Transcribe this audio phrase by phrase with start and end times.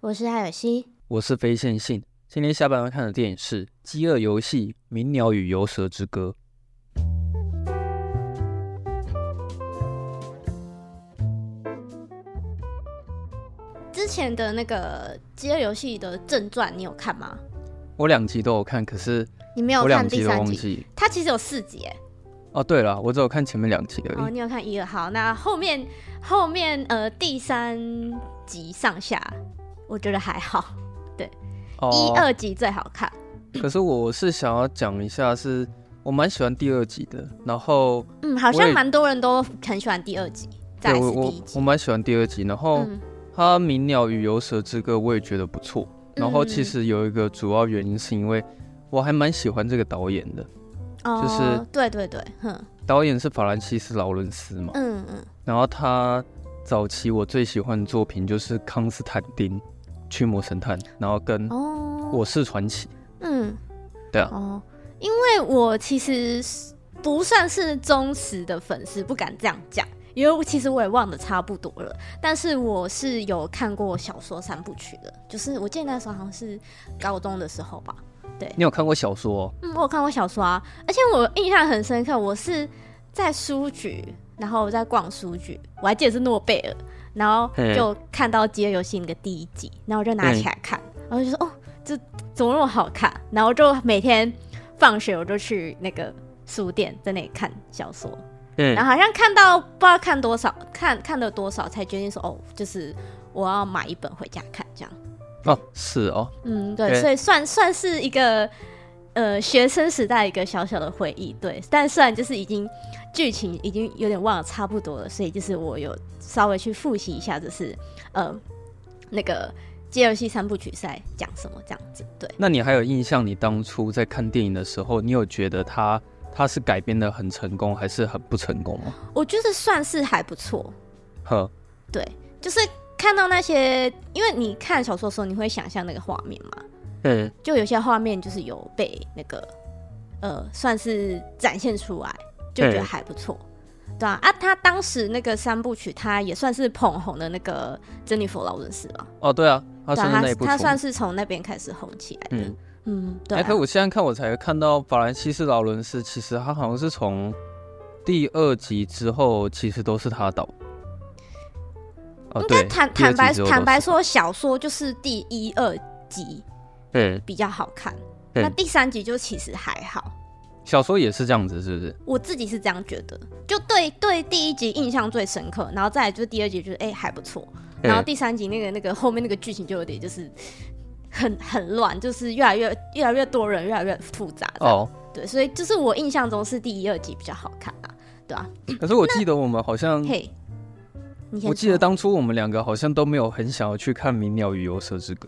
[0.00, 2.00] 我是艾尔西，我是非线性。
[2.28, 6.36] 今天下班要看的电影是《饥饿游戏：鸣鸟与游蛇之歌》。
[13.90, 17.36] 之前的那个《饥饿游戏》的正传，你有看吗？
[17.96, 20.86] 我两集都有看，可是你没有看第三集。
[20.94, 21.96] 它其实有四集，哎。
[22.52, 24.18] 哦，对了，我只有看前面两集而已。
[24.18, 25.84] 哦，你有看一二号，那后面
[26.22, 27.76] 后面呃第三
[28.46, 29.20] 集上下。
[29.88, 30.64] 我觉得还好，
[31.16, 31.28] 对，
[31.78, 33.10] 哦、一二集最好看。
[33.60, 35.70] 可是我是想要讲一下是，是
[36.02, 37.26] 我蛮喜欢第二集的。
[37.44, 40.46] 然后，嗯，好像蛮多人都很喜欢第二集。
[40.80, 42.42] 对，我我我蛮喜欢第二集。
[42.42, 42.86] 然后，
[43.34, 45.88] 他《鸣鸟与游蛇之歌》我也觉得不错。
[46.14, 48.44] 然后，其实有一个主要原因是因为
[48.90, 50.46] 我还蛮喜欢这个导演的，
[51.04, 52.54] 哦、就是对对对，哼，
[52.86, 55.24] 导演是法兰西斯·劳伦斯嘛，嗯嗯。
[55.44, 56.22] 然后他
[56.64, 59.58] 早期我最喜欢的作品就是《康斯坦丁》。
[60.10, 61.48] 驱魔神探，然后跟
[62.12, 62.88] 我是传奇，
[63.20, 63.56] 嗯，
[64.10, 64.62] 对啊，哦，
[64.98, 66.42] 因为我其实
[67.02, 71.94] 不算是忠实的粉丝，不敢这样讲，因为其实我也忘得差不多了。
[72.20, 76.58] 但是我是有看过小说三部曲的，就是我记得那时候好像是
[76.98, 77.94] 高中的时候吧。
[78.38, 79.52] 对，你有看过小说哦？
[79.62, 82.68] 嗯，我有看过小说啊，而且我印象很深刻，我是
[83.12, 86.74] 在书局，然后我在逛书局，我还记得是诺贝尔。
[87.14, 91.50] 然后就看到《饥饿游戏》那个第一集，然后我就拿起来看，然后就说：“哦，
[91.82, 91.96] 这
[92.32, 94.32] 怎么那么好看？”然后就每天
[94.76, 96.14] 放学我就去那个
[96.46, 98.16] 书店在那里看小说，
[98.56, 102.94] 嗯，然后好像看到不知道看多少，看看了多少才决定说：“哦，就是
[103.32, 104.92] 我要买一本回家看。”这样。
[105.44, 108.48] 哦，是哦，嗯，对，所以算算是一个
[109.14, 111.60] 呃学生时代一个小小的回忆，对。
[111.68, 112.68] 但虽然就是已经
[113.18, 115.92] 剧情已经有点忘了差不多了，所以就是我有。
[116.20, 117.74] 稍微去复习一下，就是
[118.12, 118.32] 呃，
[119.10, 119.52] 那个
[119.92, 122.04] 《街游戏》三部曲赛讲什么这样子。
[122.18, 123.26] 对，那你还有印象？
[123.26, 126.00] 你当初在看电影的时候，你有觉得它
[126.32, 128.94] 它是改编的很成功，还是很不成功吗？
[129.14, 130.72] 我觉得算是还不错。
[131.24, 131.50] 呵，
[131.90, 132.06] 对，
[132.40, 132.60] 就是
[132.96, 136.64] 看到那些，因为你看小说的时候，你会想象那个画面嘛。
[137.04, 139.48] 嗯，就有些画面就是有被那个
[140.20, 142.14] 呃，算是展现出来，
[142.58, 143.38] 就觉得还不错。
[143.98, 149.06] 对啊，啊，他当时那个三部曲，他也算是捧红的那个珍妮佛劳伦斯吧？
[149.20, 152.44] 哦，对啊，他算是那部，他算是从那边开始红起来的。
[152.44, 153.40] 嗯嗯，对、啊。
[153.40, 157.32] 哎，可我现在看，我才看到法兰西斯劳伦斯，其实他好像是从
[158.04, 160.48] 第二集之后，其实都是他导。
[162.34, 165.76] 哦，应该坦坦白坦白说，小说就是第一二
[166.08, 166.44] 集，
[166.92, 167.94] 嗯，比较好看。
[168.34, 170.12] 嗯、那第三集就其实还好。
[170.68, 171.96] 小说也是这样子，是不是？
[172.04, 177.48] 我自己是这样觉得，就对对，第一集印象最深刻，然后再来就是第二集，就是哎、欸、还不错，
[177.80, 180.30] 然后第三集那个那个后面那个剧情就有点就是
[181.10, 184.46] 很很乱，就是越来越越来越多人，越来越复杂。
[184.60, 187.88] 哦，对，所以就是我印象中是第一、二集比较好看啊，
[188.26, 188.46] 对、啊？
[188.78, 190.30] 可是我记得我们好像，嘿，
[191.44, 195.26] 我记得当初我们两个好像都没有很想要去看《鸣鸟与游蛇之歌》。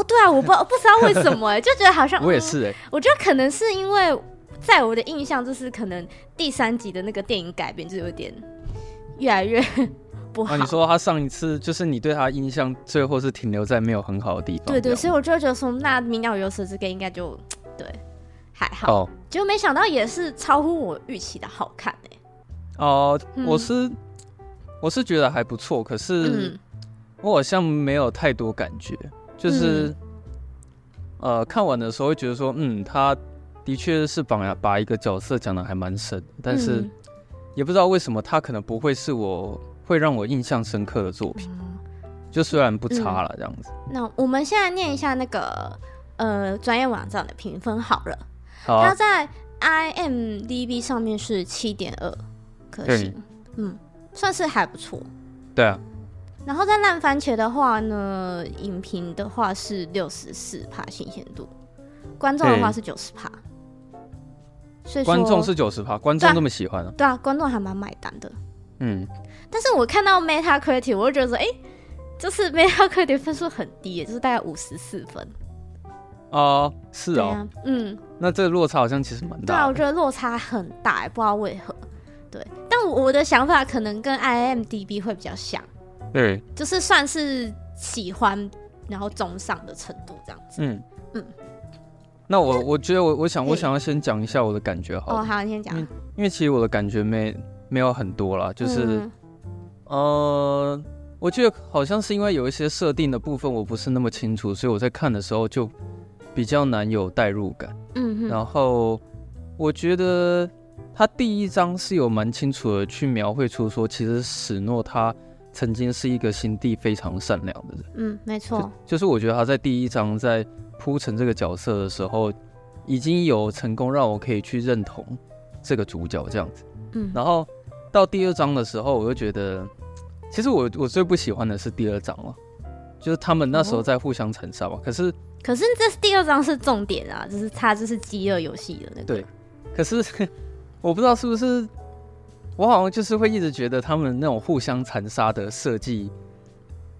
[0.00, 4.18] 哦，对啊，我不不知道为什么哎、欸，就觉得好像 我也是哎、欸嗯，我觉得可能是因为。
[4.60, 6.06] 在我的印象，就是可能
[6.36, 8.32] 第三集的那个电影改编就有点
[9.18, 9.60] 越来越
[10.32, 10.54] 不好。
[10.54, 14.66] 啊，你说他上一次就是你对他印象最后是停留在没有很好的地方。
[14.66, 17.38] 对，对对，所以我就觉得说，那《鸣鸟与游蛇之歌》应该就
[17.76, 17.86] 对
[18.52, 18.92] 还好。
[18.92, 22.16] 哦，结果没想到也是超乎我预期的好看哎。
[22.78, 23.96] 哦，呃，我是，嗯，
[24.82, 26.58] 我是觉得还不错，可是
[27.22, 28.94] 我好像没有太多感觉，
[29.36, 29.88] 就是，
[31.20, 33.16] 嗯，呃，看完的时候会觉得说，嗯，他。
[33.64, 36.88] 的确是把把一个角色讲得还蛮深，但是
[37.54, 41.78] 也不知道为什么他可能不会是我会让我印象深刻的作品，嗯、
[42.30, 43.70] 就虽然不差了这样子。
[43.86, 45.78] 嗯、那我们现在念一下那个
[46.16, 48.18] 呃专业网站的评分好了，
[48.64, 49.28] 好啊、它在
[49.60, 52.18] IMDB 上面是七点二
[52.70, 53.14] 颗星，
[53.56, 53.76] 嗯，
[54.14, 55.00] 算是还不错。
[55.54, 55.78] 对啊。
[56.46, 61.46] 然后在烂番茄的话呢，影评的话是六十四帕新鲜度，
[62.16, 63.30] 观众的话是九十趴。
[64.84, 66.92] 所以观众是九十趴，观众这么喜欢啊？
[66.96, 68.30] 对啊，观众还蛮买单的。
[68.80, 69.06] 嗯。
[69.50, 71.44] 但是我看到 Metacritic，我就觉得说，哎，
[72.18, 75.28] 就是 Metacritic 分数很低，就是大概五十四分。
[76.30, 77.28] 哦，是哦。
[77.28, 77.98] 啊、嗯。
[78.18, 79.46] 那这个落差好像其实蛮大。
[79.46, 81.74] 对啊，我觉得落差很大，不知道为何。
[82.30, 85.62] 对，但我的想法可能跟 IMDB 会比较像。
[86.12, 88.50] 对，就是算是喜欢，
[88.88, 90.62] 然后中上的程度这样子。
[90.62, 90.82] 嗯
[91.14, 91.24] 嗯。
[92.32, 95.16] 那我我觉得我我想我想要先讲一下我的感觉好。
[95.16, 95.76] 哦，好，你先讲。
[96.14, 97.36] 因为其实我的感觉没
[97.68, 99.12] 没有很多啦，就是、嗯、
[99.86, 100.84] 呃，
[101.18, 105.68] 我觉得好像是因为有一些设定的部分我不是那么清楚，所以我在看的时候就
[106.32, 107.76] 比较难有代入感。
[107.96, 108.28] 嗯哼。
[108.28, 109.00] 然后
[109.56, 110.48] 我觉得
[110.94, 115.12] 他第一章是有蛮清楚的去描绘出说，其实史诺他。
[115.52, 120.46] 曾经是一个心地非常善良的人，嗯，没错，就，是我觉得他在第一章在
[120.78, 122.32] 铺陈这个角色的时候，
[122.86, 125.04] 已经有成功让我可以去认同
[125.62, 127.46] 这个主角这样子，嗯，然后
[127.90, 129.66] 到第二章的时候，我就觉得，
[130.30, 132.34] 其实我我最不喜欢的是第二章了，
[133.00, 135.12] 就是他们那时候在互相残杀嘛，可是
[135.42, 139.26] 可是这第二章是重点啊，就是他就是饥饿游戏的那个，对，
[139.74, 139.96] 可是
[140.80, 141.68] 我不知道是不是。
[142.60, 146.10] 我好像就是会一直觉得他们那种互相残杀的设计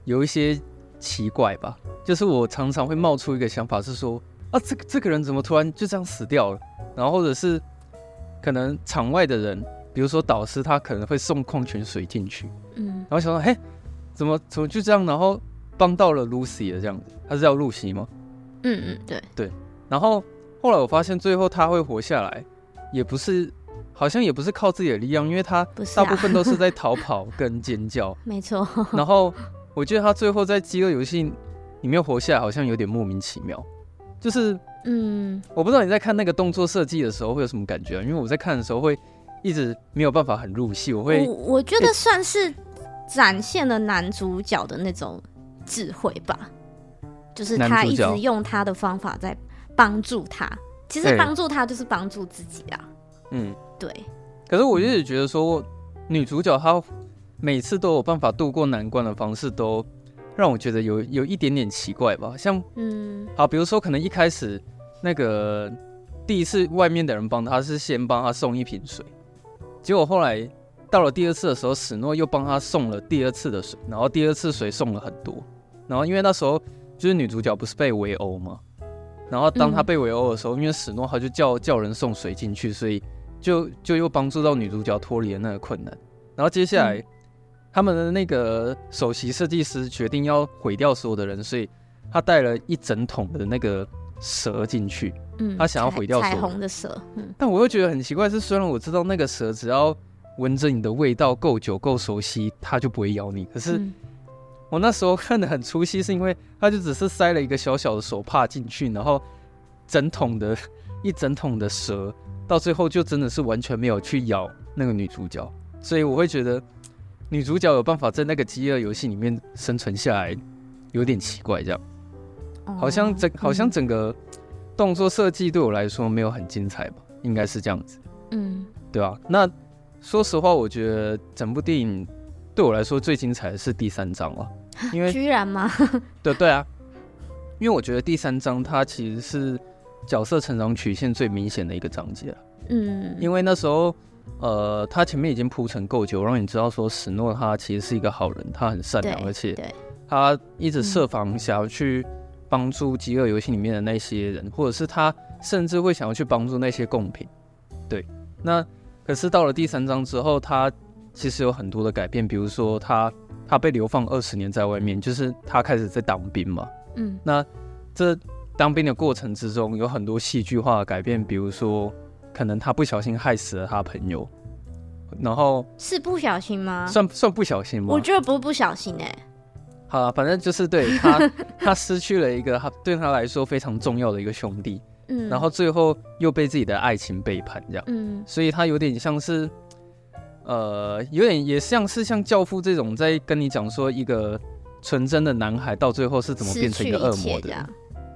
[0.07, 0.59] 有一些
[0.99, 4.19] 奇怪吧，就是我常常会冒出一个想法是说
[4.53, 6.61] 啊，这个这个人怎么突然就这样死掉了？
[6.97, 7.61] 然后或者是
[8.43, 9.63] 可能场外的人，
[9.93, 13.55] 比如说导师，他可能会送矿泉水进去，嗯，然后想说，嘿，
[14.15, 15.05] 怎么怎么就这样？
[15.05, 15.39] 然后
[15.77, 18.09] 帮到了露西的这样子，他是叫露西吗？
[18.63, 19.51] 嗯嗯，对对。
[19.91, 20.25] 然后
[20.63, 22.43] 后来我发现最后他会活下来，
[22.95, 23.53] 也不是。
[23.93, 28.17] 好像也不是靠自己的力量，因为他大部分都是在逃跑跟尖叫。
[28.25, 28.67] 没错。
[28.93, 29.33] 然后
[29.75, 31.31] 我觉得他最后在饥饿游戏
[31.83, 33.63] 里面活下来，好像有点莫名其妙。
[34.19, 38.03] 就是，嗯，我不知道你在看那个动作设计的时候会有什么感觉啊？
[38.03, 38.99] 因为我在看的时候会
[39.43, 40.93] 一直没有办法很入戏。
[40.93, 42.55] 我会，我我觉得算是
[43.09, 45.23] 展现了男主角的那种
[45.65, 46.39] 智慧吧，
[47.35, 49.37] 就是他一直用他的方法在
[49.75, 50.51] 帮助他。
[50.89, 52.81] 其实帮助他就是帮助自己啊。
[53.31, 53.55] 嗯。
[53.81, 53.91] 对，
[54.47, 55.65] 可是我一直觉得说，
[56.07, 56.81] 女主角她
[57.39, 59.83] 每次都有办法度过难关的方式，都
[60.37, 62.37] 让我觉得有有一点点奇怪吧。
[62.37, 64.63] 像，嗯，好，比如说可能一开始
[65.03, 65.73] 那个
[66.27, 69.03] 第一次外面的人帮她是先帮她送一瓶水，
[69.81, 70.47] 结果后来
[70.91, 75.43] 到了第二次的时候，史诺又帮她送了第二次的水，然后第二次水送了很多，
[75.89, 76.61] 然后因为那时候
[76.99, 78.61] 就是女主角不是被围殴吗？
[79.31, 83.03] 然后当她被围殴的时候，因为史诺他就叫叫人送水进去，所以。
[83.41, 85.97] 就就又帮助到女主角脱离了那个困难，
[86.37, 87.05] 然后接下来、嗯、
[87.73, 91.69] 他们的那个首席设计师决定要毁掉所有的人，所以
[92.13, 93.87] 他带了一整桶的那个
[94.21, 99.97] 蛇进去，嗯，他想要毁掉彩虹的蛇，嗯，但我又觉得很奇怪，是虽然我知道那个蛇只要
[100.39, 103.81] 闻着你的味道够久够熟悉，它就不会咬你，可是
[104.69, 109.21] 我那时候看得很出戏，是因为他就只是塞了一个小小的手帕进去，然后
[109.87, 110.57] 整桶的
[111.03, 112.15] 一整桶的蛇。
[112.49, 115.49] 到最后就真的是完全没有去咬那个女主角，
[115.81, 116.61] 所以我会觉得
[117.29, 120.37] 女主角有办法在那个饥饿游戏里面生存下来，
[120.91, 121.81] 有点奇怪，这样，
[122.77, 124.13] 好像整好像整个
[124.77, 128.01] 动作设计对我来说没有很精彩吧，应该是这样子，
[128.33, 129.17] 嗯，对啊。
[129.29, 129.49] 那
[130.01, 132.05] 说实话，我觉得整部电影
[132.53, 134.49] 对我来说最精彩的是第三章了，
[134.93, 135.71] 因为 居然吗？
[136.21, 136.67] 对对啊，
[137.61, 139.61] 因为我觉得第三章它其实是。
[140.07, 142.39] 角色成长曲线最明显的一个章节了，
[142.71, 143.95] 嗯，因为那时候，
[144.41, 149.55] 呃，他前面已经铺陈够久，让你知道说史诺他其实是一个好人，他很善良，而且
[150.09, 152.05] 他一直设防想要去
[152.49, 157.29] 帮助饥饿游戏里面的那些人，或者是他甚至会想要去帮助那些贡品。
[157.89, 158.05] 对，
[158.43, 158.67] 那
[159.05, 160.73] 可是到了第三章之后，他
[161.13, 163.13] 其实有很多的改变，比如说他
[163.47, 167.45] 他被流放二十年在外面，就是他开始在当兵嘛，嗯，那
[167.95, 168.19] 这。
[168.61, 171.91] 当兵的过程之中有很多戏剧化的改变，比如说，
[172.31, 174.29] 可能他不小心害死了他朋友，
[175.19, 176.87] 然后是不小心吗？
[176.87, 177.89] 算算不小心吗？
[177.91, 179.19] 我觉得不是不小心哎、欸。
[179.89, 189.49] 好啊，反正就是对他，他失去了一个他对他来说非常重要的一个兄弟， 嗯，然后最后又被自己的爱情背叛，这样，嗯，所以他有点像是，
[190.45, 194.39] 呃，有点也像是像教父这种在跟你讲说一个
[194.83, 197.67] 纯真的男孩到最后是怎么变成一个恶魔的，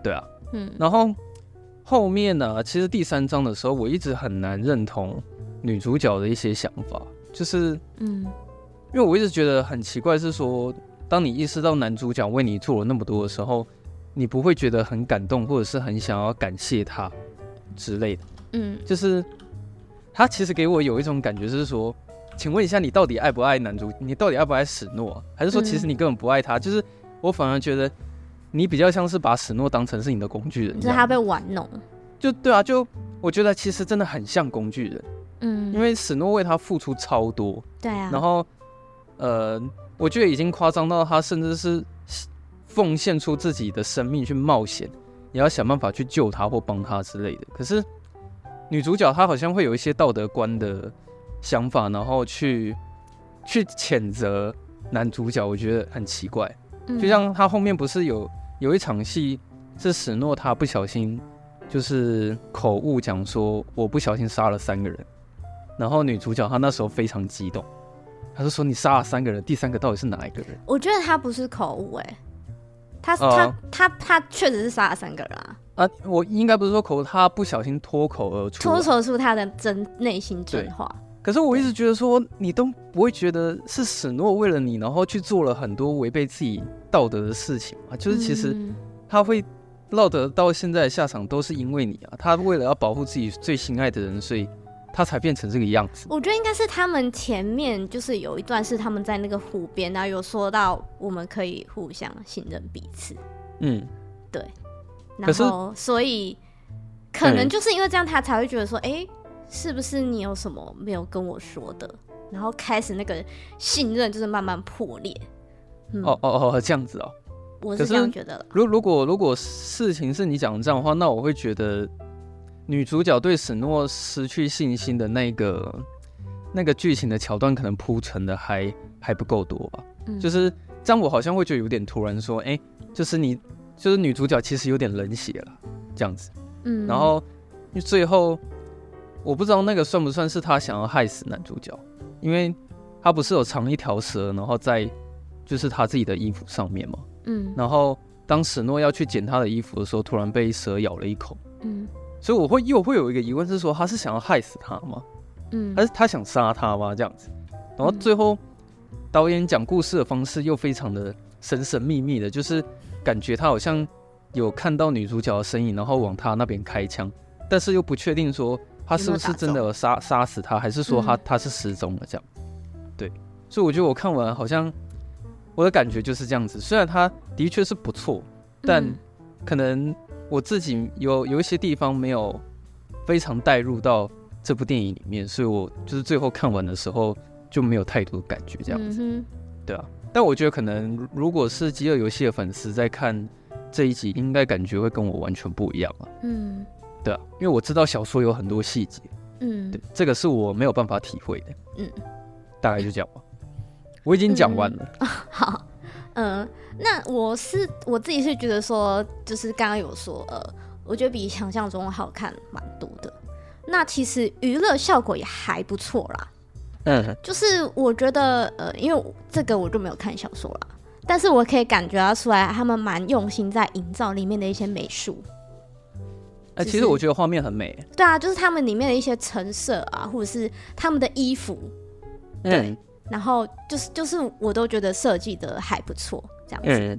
[0.02, 0.22] 对啊。
[0.54, 1.14] 嗯，然后
[1.82, 5.22] 后面呢，其实第三章的时候，我一直很难认同
[5.60, 8.22] 女主角的一些想法，就是，嗯，
[8.94, 10.72] 因为我一直觉得很奇怪，是说
[11.08, 13.66] 当你意识到男主角为你做了那么多的时候，
[14.14, 17.10] 你不会觉得很感动，或者是很想要感谢他
[17.74, 18.22] 之类的。
[18.52, 19.22] 嗯，就是
[20.12, 21.94] 他其实给我有一种感觉，是说，
[22.36, 23.92] 请问一下，你到底爱不爱男主？
[23.98, 25.20] 你到底爱不爱史诺？
[25.34, 26.56] 还是说，其实你根本不爱他？
[26.56, 26.82] 嗯、就是
[27.20, 27.90] 我反而觉得
[28.54, 31.68] 你比较像是把史诺当成是你的工具人，就是他被玩弄。
[32.18, 32.86] 就对啊，就
[33.20, 35.04] 我觉得其实真的很像工具人。
[35.40, 37.62] 嗯，因为史诺为他付出超多。
[37.82, 38.08] 对啊。
[38.12, 38.46] 然后。
[39.16, 39.62] 呃，
[39.96, 41.84] 我觉得已经夸张到他甚至是
[42.66, 44.90] 奉献出自己的生命去冒险，
[45.30, 47.46] 也要想办法去救他或帮他之类的。
[47.54, 47.80] 可是
[48.68, 50.92] 女主角她好像会有一些道德观的
[51.40, 52.74] 想法，然后去
[53.46, 54.52] 去谴责
[54.90, 56.52] 男主角，我觉得很奇怪。
[57.00, 59.38] 就像他后面不是有有一场戏
[59.76, 61.20] 是史诺他不小心
[61.68, 65.06] 就是口误讲说我不小心杀了三个人，
[65.78, 67.64] 然后女主角她那时候非常激动。
[68.34, 70.58] 她是说你杀了三个人，第三个到底是哪一个人？
[70.66, 72.18] 我觉得他不是口误，哎，
[73.00, 75.56] 他他他他确实是杀了三个人啊！
[75.76, 80.92] 啊，我应该不是说口误，他不小心脱口而出，脱口出他的真内心真话。
[81.24, 87.96] 可是我一直觉得说，你都不会觉得是史诺为了你，然后去做了很多违背自己道德的事情啊？
[87.96, 88.54] 就是其实
[89.08, 89.42] 他会
[89.90, 92.14] 落得到现在的下场，都是因为你啊！
[92.18, 94.46] 他为了要保护自己最心爱的人，所以。
[94.96, 96.06] 他才变成这个样子。
[96.08, 103.16] 我觉得应该是他们前面就是有一段是他们在那个湖边，然后有说到我们可以互相信任彼此。
[103.58, 103.84] 嗯，
[104.30, 104.40] 对。
[105.18, 106.38] 然后所以
[107.12, 109.08] 可能就是因为这样，他才会觉得说，哎、欸，
[109.54, 111.94] 是不是你有什么没有跟我说的？
[112.30, 113.24] 然后开始那个
[113.56, 115.14] 信任就是慢慢破裂。
[115.92, 117.10] 嗯、哦哦哦，这样子哦。
[117.62, 118.46] 我是这样觉得了。
[118.50, 121.88] 如如果如果事情是你讲的这样的话，那我会觉得。
[122.66, 125.84] 女主角对史诺失去信心的那个
[126.50, 129.84] 那个剧情的桥段，可能铺陈的还还不够多吧？
[130.06, 130.50] 嗯，就是
[130.82, 132.58] 这样，我好像会觉得有点突然，说，哎，
[132.94, 133.38] 就是你，
[133.76, 135.52] 就是女主角其实有点冷血了，
[135.94, 136.30] 这样子。
[136.62, 137.22] 嗯，然后
[137.80, 138.38] 最后
[139.24, 141.76] 我不知道那个算不算是他想要害死男主角，
[142.20, 142.54] 因为
[143.02, 144.88] 他不是有藏一条蛇，然后在
[145.44, 146.98] 就是他自己的衣服上面嘛。
[147.24, 151.36] 嗯，然后当史诺要去捡他的衣服的时候，突然被蛇咬了一口。
[151.62, 151.88] 嗯。
[152.20, 155.02] 所以我会又会有一个疑问是说，他是想要害死他吗？
[155.50, 156.94] 嗯，还是他想杀他吗？
[156.94, 157.28] 这样子，
[157.76, 158.38] 然后最后
[159.12, 162.64] 导演讲故事的方式又非常的神神秘秘的，就是
[163.04, 163.86] 感觉他好像
[164.32, 167.12] 有看到女主角的身影，然后往他那边开枪，
[167.50, 172.24] 但是又不确定说他是不是真的有杀杀死他，还是说他他是失踪了这样。
[172.96, 173.10] 对，
[173.48, 174.72] 所以我觉得我看完好像
[175.54, 178.22] 我的感觉就是这样子，虽然他的确是不错，
[178.62, 178.84] 但
[179.44, 179.94] 可能。
[180.30, 182.40] 我自己有有一些地方没有
[183.06, 184.10] 非常带入到
[184.42, 187.16] 这部电影里面，所以我就是最后看完的时候
[187.50, 189.24] 就没有太多感觉这样子，嗯、
[189.66, 189.84] 对啊。
[190.14, 193.28] 但我觉得可能如果是饥饿游戏的粉丝在看
[193.70, 196.08] 这一集，应该感觉会跟我完全不一样啊。
[196.22, 196.64] 嗯，
[197.04, 199.02] 对啊，因为我知道小说有很多细节，
[199.40, 201.46] 嗯，对，这个是我没有办法体会的。
[201.76, 201.90] 嗯，
[202.60, 203.20] 大概就这样吧。
[204.02, 204.92] 我已经讲完了。
[205.00, 205.66] 嗯、 好。
[206.14, 210.40] 嗯，那我是我自己是觉得说，就是刚刚有说，呃，
[210.84, 213.12] 我觉得比想象中好看蛮多的。
[213.66, 216.28] 那其实娱乐效果也还不错啦。
[216.84, 220.68] 嗯， 就是我觉得，呃，因为这个我就没有看小说啦，
[221.04, 225.20] 但是我可以感觉到出来，他们蛮用心在营造里面的一些美术。
[226.56, 227.78] 哎、欸，其实我觉得画面很美。
[227.96, 231.58] 对啊，就是他们里面的一些成色啊，或者是他们的衣服，
[232.42, 232.70] 对。
[232.70, 232.76] 嗯
[233.10, 236.70] 然后就是就是，我都觉得设计的还不错，这样子。
[236.70, 236.98] 嗯。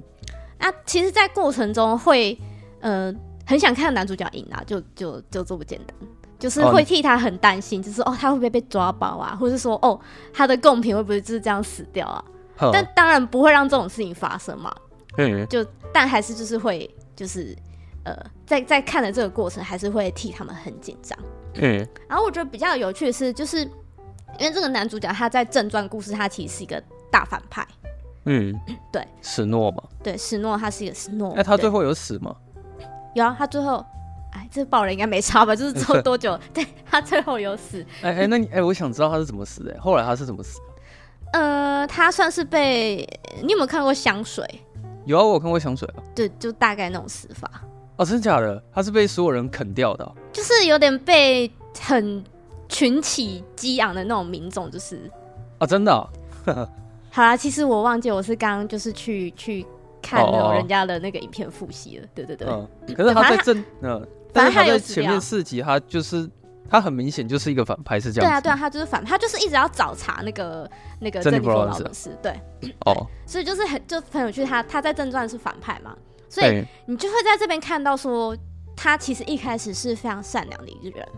[0.56, 2.38] 那其实，在过程中会，
[2.78, 3.12] 呃，
[3.44, 5.96] 很想看男主角赢啊，就就就这么简单，
[6.38, 9.98] 就是会替他很担心，就是哦，他会不会被抓包啊，或者是说，哦，
[10.32, 12.24] 他的贡品会不会就是这样死掉啊？
[12.72, 14.72] 但当然不会让这种事情发生嘛。
[15.18, 15.44] 嗯。
[15.48, 17.52] 就但还是就是会就是
[18.06, 21.18] 呃，在在看的这个过程，还是会替他们很紧张。
[21.54, 21.86] 嗯。
[22.08, 23.68] 然后我觉得比较有趣的是，就是。
[24.38, 27.66] 因为这个男主角他在正传故事，他其实是一个大反派。
[28.26, 28.54] 嗯，
[28.92, 29.82] 对，史诺嘛。
[30.02, 31.32] 对，史诺他是一个史诺。
[31.32, 32.36] 哎，他最后有死吗？
[33.14, 33.82] 有啊，他最后，
[34.32, 35.56] 哎，这爆了应该没差吧？
[35.56, 36.38] 就是做 多久？
[36.52, 37.82] 对，他最后有死。
[38.02, 39.74] 哎哎，那你哎，我想知道他是怎么死的。
[39.80, 40.60] 后来他是怎么死？
[41.32, 43.08] 呃，他算是被
[43.42, 44.44] 你有没有看过香水？
[45.06, 46.02] 有啊，我有看过香水啊。
[46.14, 47.50] 对，就大概那种死法。
[47.96, 48.62] 哦，真的假的？
[48.72, 50.12] 他是被所有人啃掉的啊？
[50.32, 51.50] 就是有点被
[51.80, 52.24] 很。
[52.68, 55.08] 群起激昂的那种民众，就是
[55.58, 56.08] 啊，真的、哦。
[57.12, 59.64] 好啦，其实我忘记我是刚刚就是去去
[60.02, 62.08] 看那种人家的那个影片复习了。
[62.12, 62.68] 对对对、嗯。
[62.96, 66.28] 可是他在正嗯，但是他在前面四集，他就是
[66.68, 68.28] 他很明显就是一个反派，是这样。
[68.28, 72.10] 对啊，对啊，他就是反派，他就是一直要找茬那个那个珍妮佛劳伦斯。
[72.20, 72.32] 对，
[72.84, 75.96] 哦， 所以就是很就很有趣，他他在正传是反派嘛，
[76.28, 78.36] 所以你就会在这边看到说，
[78.76, 81.08] 他其实一开始是非常善良的一个人。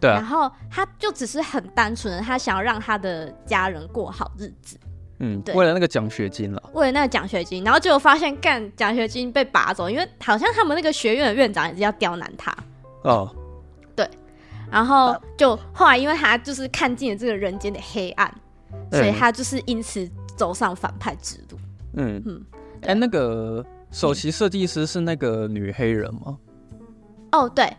[0.00, 4.78] 对、啊，然后他就只是很单纯的，他想要让他的家人过好日子。
[5.20, 12.54] 嗯，对，为了那个奖学金了，为了那个奖学金，然后结果发现干奖学金被拔走，因为好像他们那个学院的院长也是要刁难他。
[13.04, 13.34] 哦，
[13.94, 14.06] 对，
[14.70, 18.34] 然后就后来因为他就是看尽了这个人间的黑暗，
[18.90, 21.58] 所以他就是因此走上反派之路。
[21.94, 22.22] 嗯。
[22.26, 22.44] 嗯，
[22.82, 26.36] 哎、欸，那个首席设计师是那个女黑人吗？
[27.30, 27.72] 哦，对，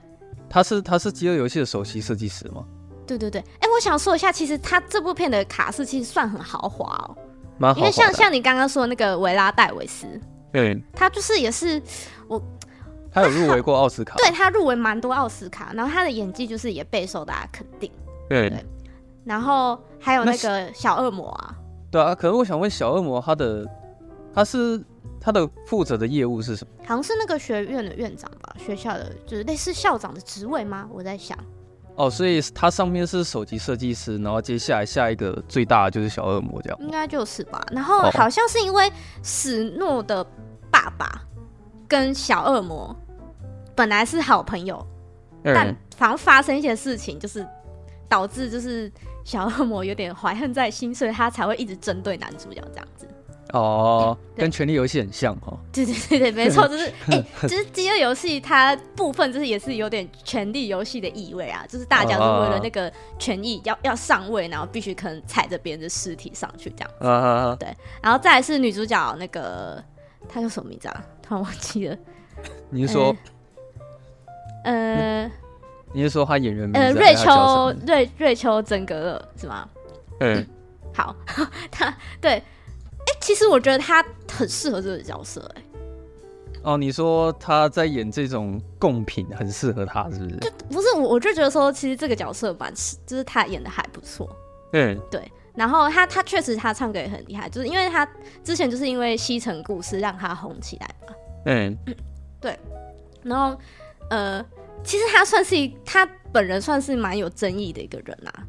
[0.50, 2.66] 她是她是饥饿游戏的首席设计师吗？
[3.06, 7.74] 对对对，哎、欸，我想说一下，其实他这部片的卡是其实算很豪华哦。
[7.78, 10.08] 因为像像你刚刚说的那个维拉戴维斯，
[10.52, 11.82] 对，他就是也是
[12.28, 12.42] 我，
[13.12, 17.92] 他有入围过奥斯卡，对他入围蛮多奥斯卡，然后他的演技就是也备受大家肯定，
[18.28, 18.66] 对，对，
[19.24, 21.56] 然后还有那个小恶魔啊，
[21.92, 23.66] 对啊，可是我想问小恶魔他的
[24.34, 24.84] 他是
[25.26, 26.84] 他的负责的业务是什么？
[26.84, 30.88] 好像是那个学院的院长吧，学校的就是类似校长的职位吗？
[30.94, 31.36] 我在想。
[31.96, 37.66] 哦，所以他上面是首席设计师，然后接下来下一个最大的就是小恶魔这样，应该就是吧。
[37.72, 38.92] 然后好像是因为
[39.24, 40.24] 史诺的
[40.70, 41.24] 爸爸
[41.88, 42.96] 跟小恶魔
[43.74, 44.86] 本来是好朋友，
[45.44, 47.44] 嗯、但反而发生一些事情，就是
[48.08, 48.92] 导致就是
[49.24, 53.08] 小恶魔有点怀恨在心，所以他才会一直针对男主角这样子。
[53.54, 55.58] 哦，跟权力游戏很像哦。
[55.72, 67.06] 对对对对，没错， 就是哎、欸，就是饥饿游戏它部分就是也是有点权力游戏的意味啊，就是大家是为了那个权益要要上位，然后必须可能踩着别人的尸体上去这样子。
[67.08, 67.70] 啊、对，
[68.02, 69.82] 然后再来是女主角那个
[70.28, 71.06] 她叫什么名字啊？
[71.22, 71.96] 突然忘记了。
[72.70, 73.16] 你是说？
[74.64, 75.32] 呃，嗯、
[75.94, 76.80] 你是说她演员名字？
[76.80, 79.70] 呃，瑞秋瑞瑞秋珍格勒是吗？
[80.20, 80.46] 嗯，
[80.96, 81.16] 好，
[81.70, 82.42] 她对。
[83.08, 85.60] 哎、欸，其实我觉得他很适合这个角色、欸。
[85.60, 85.64] 哎，
[86.64, 90.38] 哦，你说他在演这种贡品，很适合他，是不是？
[90.38, 92.74] 就不是我，我就觉得说，其实这个角色蛮，
[93.06, 94.30] 就是他演的还不错。
[94.74, 95.32] 嗯，对。
[95.54, 98.06] 然后他，他确实他唱歌也很厉害，就是因为他
[98.44, 101.14] 之前就是因为《西城故事》让他红起来嘛。
[101.46, 101.78] 嗯，
[102.42, 102.60] 对。
[103.24, 103.58] 然后，
[104.10, 104.46] 呃，
[104.84, 108.44] 其实他算是，他本人算是蛮有争议的一个人啊。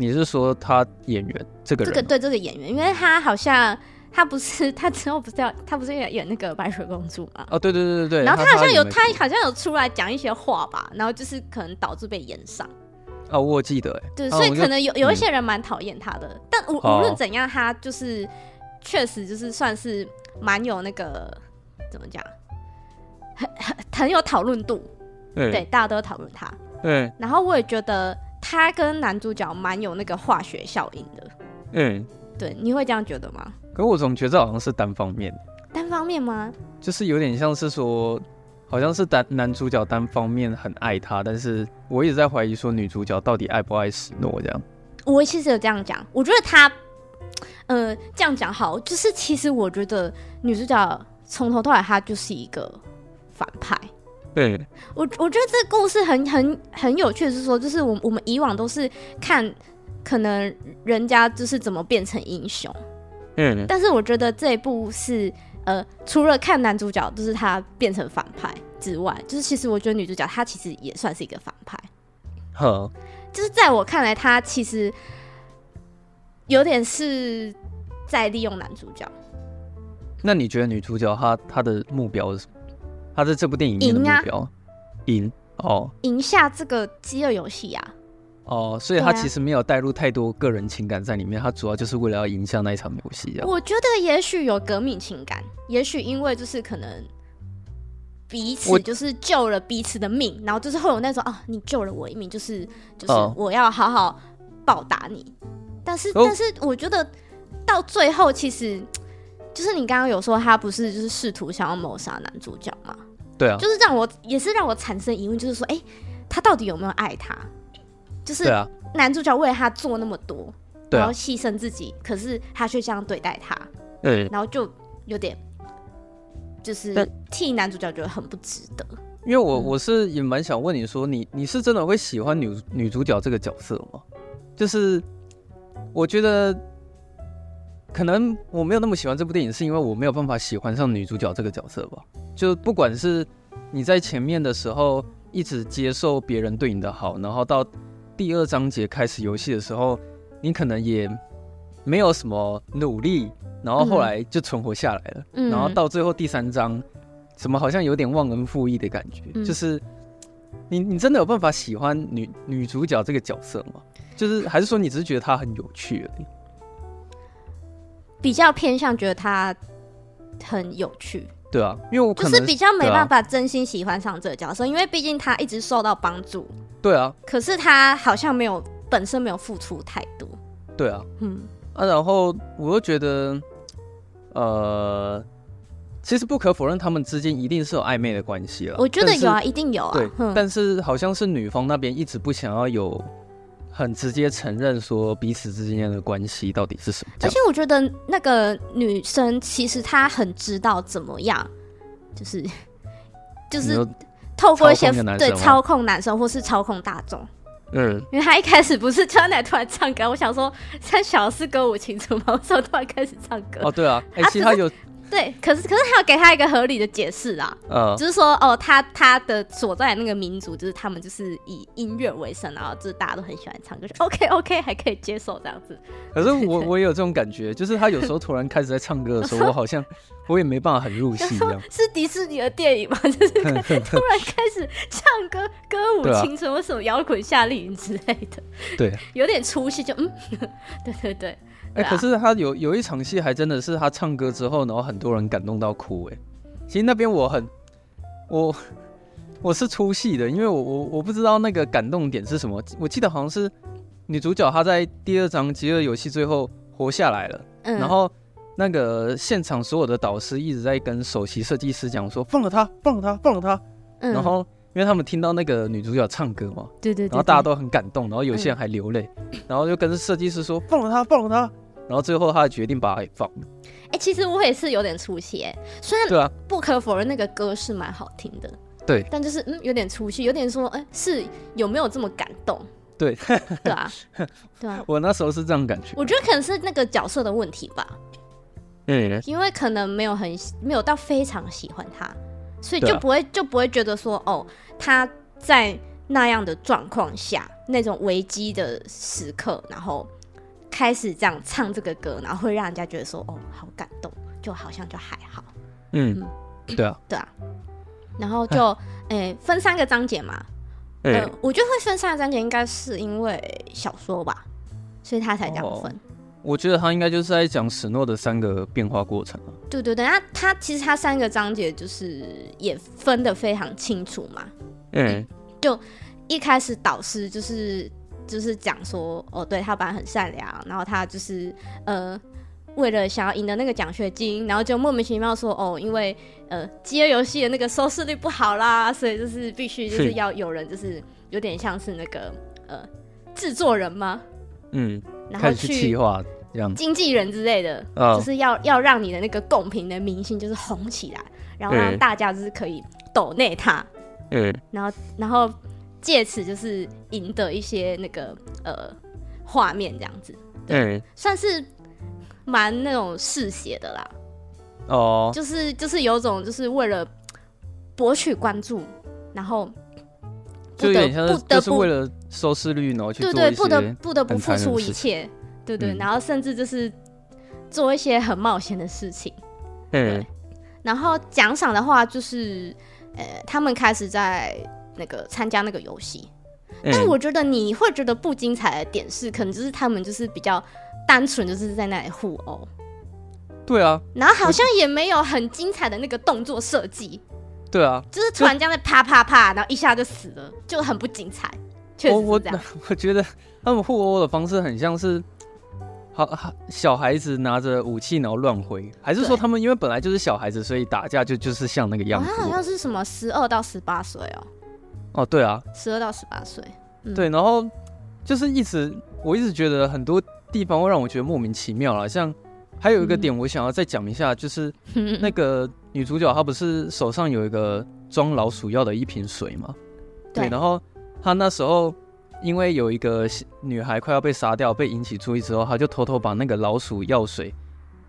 [0.00, 1.92] 你是说他演员这个人？
[1.92, 3.76] 这个对这个演员，因为他好像
[4.10, 7.46] 他不是 他之后不是要他不是演演那个白雪公主吗？
[7.50, 8.24] 哦，对对对对对。
[8.24, 12.66] 然后他好像有他，他好像有出来讲一些话吧，然后就是可能导致被演上。
[13.28, 14.10] 哦，我记得哎。
[14.16, 18.26] 对，所以可能有有一些人蛮讨厌他的，嗯、但无无论怎样，他就是
[18.80, 20.08] 确实就是算是
[20.40, 21.30] 蛮有那个
[21.92, 22.24] 怎么讲，
[23.36, 24.82] 很很很有讨论度。
[25.34, 26.50] 对，对，大家都讨论他。
[26.82, 27.12] 对。
[27.18, 28.16] 然后我也觉得。
[28.40, 31.30] 他跟男主角蛮有那个化学效应的，
[31.72, 32.06] 嗯，
[32.38, 33.52] 对，你会这样觉得吗？
[33.74, 35.32] 可我总觉得好像是单方面，
[35.72, 36.52] 单方面吗？
[36.80, 38.20] 就是有点像是说，
[38.68, 44.62] 好像是单男主角单方面很爱他，但是我一直在怀疑说女主角到底爱不爱史诺这样。
[45.04, 46.70] 我其实有这样讲，我觉得他，
[47.66, 52.72] 呃，这样讲好，就是其实我觉得女主角从头到尾她就是一个
[53.32, 53.78] 反派。
[54.34, 54.54] 对，
[54.94, 58.88] 我我觉得这个故事很很很有趣，是说，就是我我们以往都是
[59.20, 59.52] 看
[60.04, 62.74] 可能人家就是怎么变成英雄，
[63.36, 65.32] 嗯，但是我觉得这一部是
[65.64, 71.76] 呃，除了看男主角就是他变成反派之外，就是其实我觉得女主角她其实也算是一个反派，
[72.54, 72.90] 呵，
[73.32, 74.92] 就是在我看来，她其实
[76.46, 77.52] 有点是
[78.06, 79.04] 在利用男主角。
[80.22, 82.59] 那你觉得女主角她她的目标是什么？
[83.20, 84.48] 他在这部电影里的目标，
[85.04, 87.94] 赢、啊、哦，赢下这个饥饿游戏啊！
[88.44, 93.38] 哦，所以他其实没有带入太多个人情感在里面，他主要就是为了要赢下那一场游戏。
[93.44, 96.88] 我觉得也许有革命情感，也许因为就是可能
[98.26, 104.18] 彼此就是救了彼此的命，然后就是会有那种啊，你救了我一命，就是就是我要好好
[104.64, 105.20] 报答你。
[105.40, 105.46] 哦、
[105.84, 107.06] 但是但是我觉得
[107.66, 108.80] 到最后其实。
[109.52, 112.96] 就是你刚刚有说他不是就是试图想要谋杀男主角吗？
[113.40, 115.82] 对啊，就是让我也是让我产生疑问，就是说，哎、欸，
[116.28, 117.34] 他到底有没有爱他？
[118.22, 118.44] 就是
[118.94, 120.52] 男主角为了他做那么多，
[120.90, 123.56] 然后牺牲自己，可是他却这样对待他，
[124.02, 124.70] 对，然后就
[125.06, 125.34] 有点
[126.62, 126.94] 就是
[127.30, 128.84] 替男主角觉得很不值得。
[129.24, 134.02] 因为我我是也蛮想问你说，你你是真的会喜欢女女主角这个角色吗？
[134.54, 135.02] 就是
[135.94, 136.54] 我觉得。
[137.92, 142.02] 可能我没有那么喜欢这部电影，是因为我没有办法喜欢上女主角这个角色吧。
[142.36, 143.26] 就不管是
[143.70, 147.64] 你在前面的时候，一直接受别人对你的好，然后到
[148.16, 149.98] 第二章节开始游戏的时候，
[150.40, 151.08] 你可能也
[151.84, 153.30] 没有什么努力，
[153.62, 155.24] 然后后来就存活下来了。
[155.32, 156.82] 嗯、然后到最后第三章，
[157.36, 159.24] 怎么好像有点忘恩负义的感觉？
[159.34, 159.80] 嗯、就是
[160.68, 163.80] 你你真的有办法喜欢女女主角这个角色吗？
[164.14, 166.26] 就是还是说你只是觉得她很有趣而已？
[168.20, 169.54] 比较偏向觉得他
[170.44, 171.26] 很有趣。
[171.50, 176.46] 对啊，因为我就是比较没办法真心喜欢上这个角色，啊、因为毕竟他一直受到帮助。
[176.80, 180.28] 对啊，可是他好像没有本身没有付出太多。
[180.76, 181.40] 对啊，嗯
[181.74, 183.36] 啊，然后我又觉得，
[184.32, 185.24] 呃，
[186.02, 188.76] 其实不可否认，他们之间一定是有暧昧的关系了。
[188.78, 189.92] 我觉得有啊，一定有啊。
[189.92, 193.04] 对，嗯、但是好像是女方那边一直不想要有。
[193.70, 197.14] 很直接承认说彼此之间的关系到底是什么？
[197.22, 201.48] 而且我觉得那个女生其实她很知道怎么样，
[202.14, 202.44] 就是
[203.50, 203.86] 就是
[204.36, 207.26] 透过一些对操控男生或是操控大众。
[207.72, 212.34] 嗯，因为她一开始不是穿来突然唱歌，我想说三小是歌舞青春吗？
[212.34, 213.60] 为什么突然开始唱歌？
[213.62, 214.70] 哦，对啊，哎、欸，其实他有。
[215.10, 225.78] 对，可是可是他要给他一个合理的解释啦，嗯，就是说哦，他他的所在的那个民族就是他们就是以音乐为生，然后就是大家都很喜欢唱歌， OK OK 还可以接受这样子。
[226.14, 229.84] 可是我我也有这种感觉，就是他有时候突然开始在唱歌的时候，我好像
[230.28, 231.60] 我也没办法很入戏这样。
[231.70, 232.96] 是迪士尼的电影吗？
[233.02, 238.42] 就是突然开始唱歌，歌舞青春，为什么摇滚夏令营之类的？
[238.78, 240.10] 对，有点出戏，就嗯，
[240.84, 241.38] 对 对对。
[241.74, 246.10] 哎、欸，可是他有有一场戏，还真的是他唱歌之后，然后很多人感动到哭。
[246.12, 246.18] 哎，
[246.66, 247.46] 其实那边我很，
[248.28, 248.54] 我
[249.40, 252.62] 我是出戏的，因为我我我不知道那个感动点是什么。
[252.78, 253.50] 我记得好像是
[254.06, 258.10] 女主角她在第二章饥饿游戏最后活下来了，嗯、然后
[258.56, 263.60] 那个现场所有的导师一直在跟首席设计师讲说放了他，放了他，放了他。
[264.00, 271.50] 嗯、然后因为他们听到那个女主角唱歌嘛，对对，对对，然后大家都很感动，然后有些人还流泪，嗯、然后就跟设计师说放了他，放了他。
[271.88, 273.46] 然后最后他决定把它给放了。
[273.64, 278.48] 哎、欸，其实我也是有点出戏哎，虽然对啊，不可否认那个歌是蛮好听的，
[278.86, 281.24] 对，但就是嗯有点出戏，有点说哎、欸、是
[281.56, 282.64] 有没有这么感动？
[282.96, 283.16] 对，
[283.64, 283.90] 对啊，
[284.60, 285.88] 对啊，我那时候是这样感觉。
[285.96, 287.84] 我觉得可能是那个角色的问题吧，
[288.86, 290.30] 嗯，因为可能没有很
[290.62, 292.08] 没有到非常喜欢他，
[292.60, 294.46] 所以就不会、啊、就不会觉得说哦
[294.78, 300.06] 他在那样的状况下那种危机的时刻，然后。
[300.72, 305.42] 开始这样唱这个歌，然后会让人家觉得说哦，好感动，就好像就还好。
[305.92, 306.18] 嗯，
[306.68, 307.28] 嗯对啊，对啊。
[308.18, 308.68] 然后就
[309.08, 310.40] 诶、欸，分三个章节嘛。
[311.02, 314.44] 嗯、我觉得会分三个章节，应该是因为小说吧，
[315.02, 315.90] 所以他才这样分。
[315.90, 315.94] 哦、
[316.42, 319.40] 我觉得他应该就是在讲史诺的三个变化过程。
[319.68, 322.24] 对对对，那他其实他三个章节就是
[322.58, 324.44] 也分得非常清楚嘛。
[324.92, 325.26] 嗯、欸，
[325.60, 325.78] 就
[326.28, 327.90] 一开始导师就是。
[328.26, 331.52] 就是讲说，哦，对他本来很善良，然后他就是
[331.84, 332.16] 呃，
[332.76, 336.16] 为了想要赢得那个奖学金，然后就莫名其妙说，哦，因为
[336.48, 342.32] 呃，饥饿游戏的那个收视率不好啦，所以就是必须就是要有人，就是有点像是那个
[342.68, 342.88] 呃，
[343.34, 344.22] 制作人吗？
[344.70, 351.20] 嗯，然后去企划这样，经纪人之类的，哦、就是要要让你的那个贡品的明星就是红起来，
[351.58, 352.82] 然后让大家就是可以
[353.14, 353.84] 抖内他，
[354.30, 355.50] 嗯，然后然后。
[356.02, 358.90] 借此就是赢得一些那个呃
[359.44, 360.34] 画面这样子，
[360.66, 361.62] 对，嗯、算是
[362.46, 364.10] 蛮那种嗜血的啦。
[364.88, 367.06] 哦，就是就是有种就是为了
[367.94, 368.80] 博取关注，
[369.34, 369.70] 然后
[370.78, 375.28] 就有点像是就是为了收视率，然后去对对，不得不得不付出一切，
[375.66, 376.90] 对对，嗯、然后甚至就是
[377.68, 379.30] 做一些很冒险的事情。
[379.90, 380.26] 嗯，对，
[380.82, 382.74] 然后奖赏的话就是
[383.16, 384.56] 呃，他们开始在。
[384.96, 386.28] 那个参加那个游戏，
[386.82, 390.62] 嗯、但我觉得你会觉得不精彩的点是，可能就是他们就是比较
[391.08, 392.68] 单纯，就是在那里互殴。
[393.64, 397.18] 对啊，然后好像也没有很精彩的那个动作设计。
[397.70, 401.50] 对啊，就是突然这样在啪啪啪，然后一下就死了，就很不精彩。
[402.08, 402.40] 我我
[402.88, 403.24] 我觉得
[403.62, 405.22] 他们互殴的方式很像是，
[406.12, 412.30] 好好小孩子拿着武器然后乱挥，还是说他们因为本来就是小孩子，所以打架就就是像那个样子？
[412.34, 414.46] 他好像是什么十二到十八岁哦。
[415.12, 416.62] 哦，对啊，十二到十八岁，
[417.02, 417.68] 嗯、对，然后
[418.24, 422.06] 就是一直，我一直觉得很多地方会让我觉得莫名其妙啦。
[422.06, 422.32] 像
[422.78, 424.72] 还有一个点，我想要再讲一下，嗯、就是
[425.20, 429.74] 那个女主角她不是手上有一个装老鼠药的一瓶水吗？
[430.32, 430.80] 对，然后
[431.22, 431.94] 她那时候
[432.42, 433.28] 因为有一个
[433.60, 437.54] 女孩快要被杀掉，被引起注意之后，他就偷偷把那个老鼠药水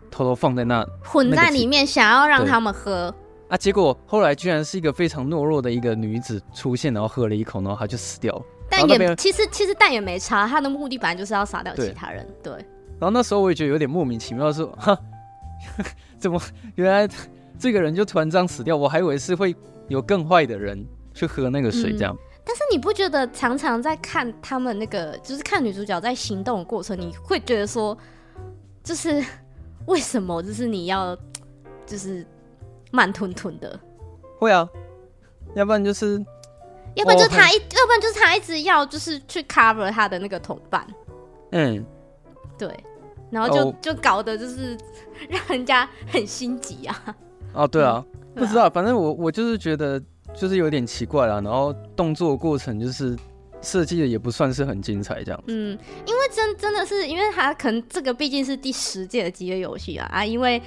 [0.09, 3.13] 偷偷放在那，混在里面，想要让他们喝。
[3.49, 8.41] 啊，结果后来居然是一个非常懦弱的一个女子出现，然后喝了一口，然后她就死掉了。
[8.69, 12.25] 但也其实其实但也没差，他的目的本来就是要杀掉其他人。
[12.41, 12.53] 对。
[12.53, 12.65] 对
[13.01, 14.97] 然后那时候我也觉得有点莫名其妙的，说哈，
[16.19, 16.39] 怎么
[16.75, 17.09] 原来
[17.59, 18.77] 这个人就突然这样死掉？
[18.77, 19.55] 我还以为是会
[19.87, 22.15] 有更坏的人去喝那个水这样。
[22.15, 27.97] 嗯、但是你不觉得常常在看他们那个，就是看女主角在行动的过程，你会觉得说，
[28.83, 29.23] 就是
[29.87, 31.17] 为什么就是你要
[31.85, 32.25] 就是
[32.91, 33.79] 慢吞吞的？
[34.39, 34.67] 会啊，
[35.55, 36.23] 要不然就是。
[36.93, 40.85] 要不然就是他一，要不然就是他一直要就是去 cover 他的那个同伴，
[41.51, 41.85] 嗯，
[42.57, 42.69] 对，
[43.29, 43.75] 然后就、oh.
[43.81, 44.77] 就搞得就是
[45.29, 47.15] 让人家很心急啊。
[47.53, 48.03] 哦，对啊，
[48.35, 50.03] 嗯、不知道，反正我我就是觉得
[50.35, 51.41] 就是有点奇怪啦。
[51.41, 53.17] 然后动作过程就是
[53.61, 55.43] 设计的也不算是很精彩这样。
[55.47, 60.61] 嗯，因为真真的是因为他可能这个毕竟是第十届的集约游戏啊啊，因为。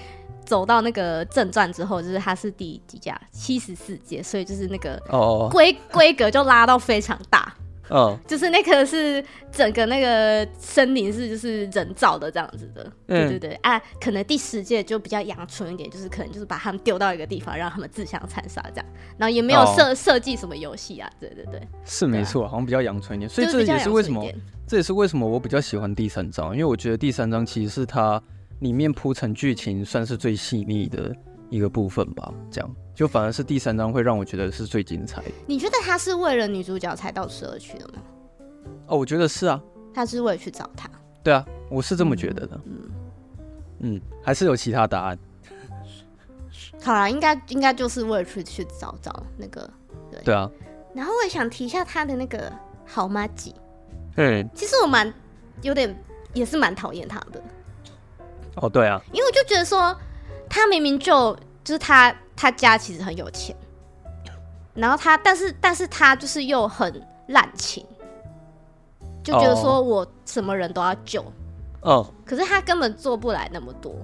[0.45, 3.11] 走到那个正传之后，就是它是第几届？
[3.33, 5.03] 七十四届，所以就是那个
[5.51, 7.51] 规规格就拉到非常大。
[7.91, 12.85] 嗯，就是那个是整个那个森林是就是人造的这样子的。
[13.07, 18.87] 嗯、对对对，啊，可能第十届就比较阳春一点，就是可能就是把他们丢到一个地方，让他们自相残杀这样，
[19.19, 21.11] 然后也没有设设计什么游戏啊。
[21.21, 23.29] 对对对，是没错，啊、好像比较阳春一点。
[23.29, 24.25] 所以这也是为什么，
[24.67, 28.23] 这也是为什么我比较喜欢第三章，因为我觉得第三章其实是它。
[28.61, 31.15] 里面铺陈剧情算是最细腻的
[31.51, 35.31] 一个部分吧，这样就反而是第三章会让我觉得是最精彩的。
[35.47, 37.95] 你觉得他是为了女主角才到十二区的吗？
[38.87, 39.61] 哦，我觉得是啊，
[39.93, 40.89] 他是为了去找她。
[41.23, 42.61] 对啊，我是这么觉得的。
[42.67, 42.91] 嗯
[43.81, 45.19] 嗯，还是有其他答案。
[46.83, 49.69] 好啦，应该应该就是为了去去找找那个
[50.11, 50.21] 对。
[50.23, 50.51] 对啊。
[50.95, 52.53] 然后我也想提一下他的那个
[52.87, 53.55] 好妈吉。
[54.17, 55.13] 嗯，其实我蛮
[55.63, 55.95] 有点
[56.33, 57.43] 也是蛮讨厌他的。
[58.57, 59.97] 哦，对啊，因为我就觉得说，
[60.55, 63.57] 他明明就就是他他家其实很有钱，
[64.73, 67.85] 然后他但是但是他就是又很滥情，
[69.25, 71.25] 就觉得说我什么人都要救，
[71.81, 73.97] 哦，可是他根本做不来那么多，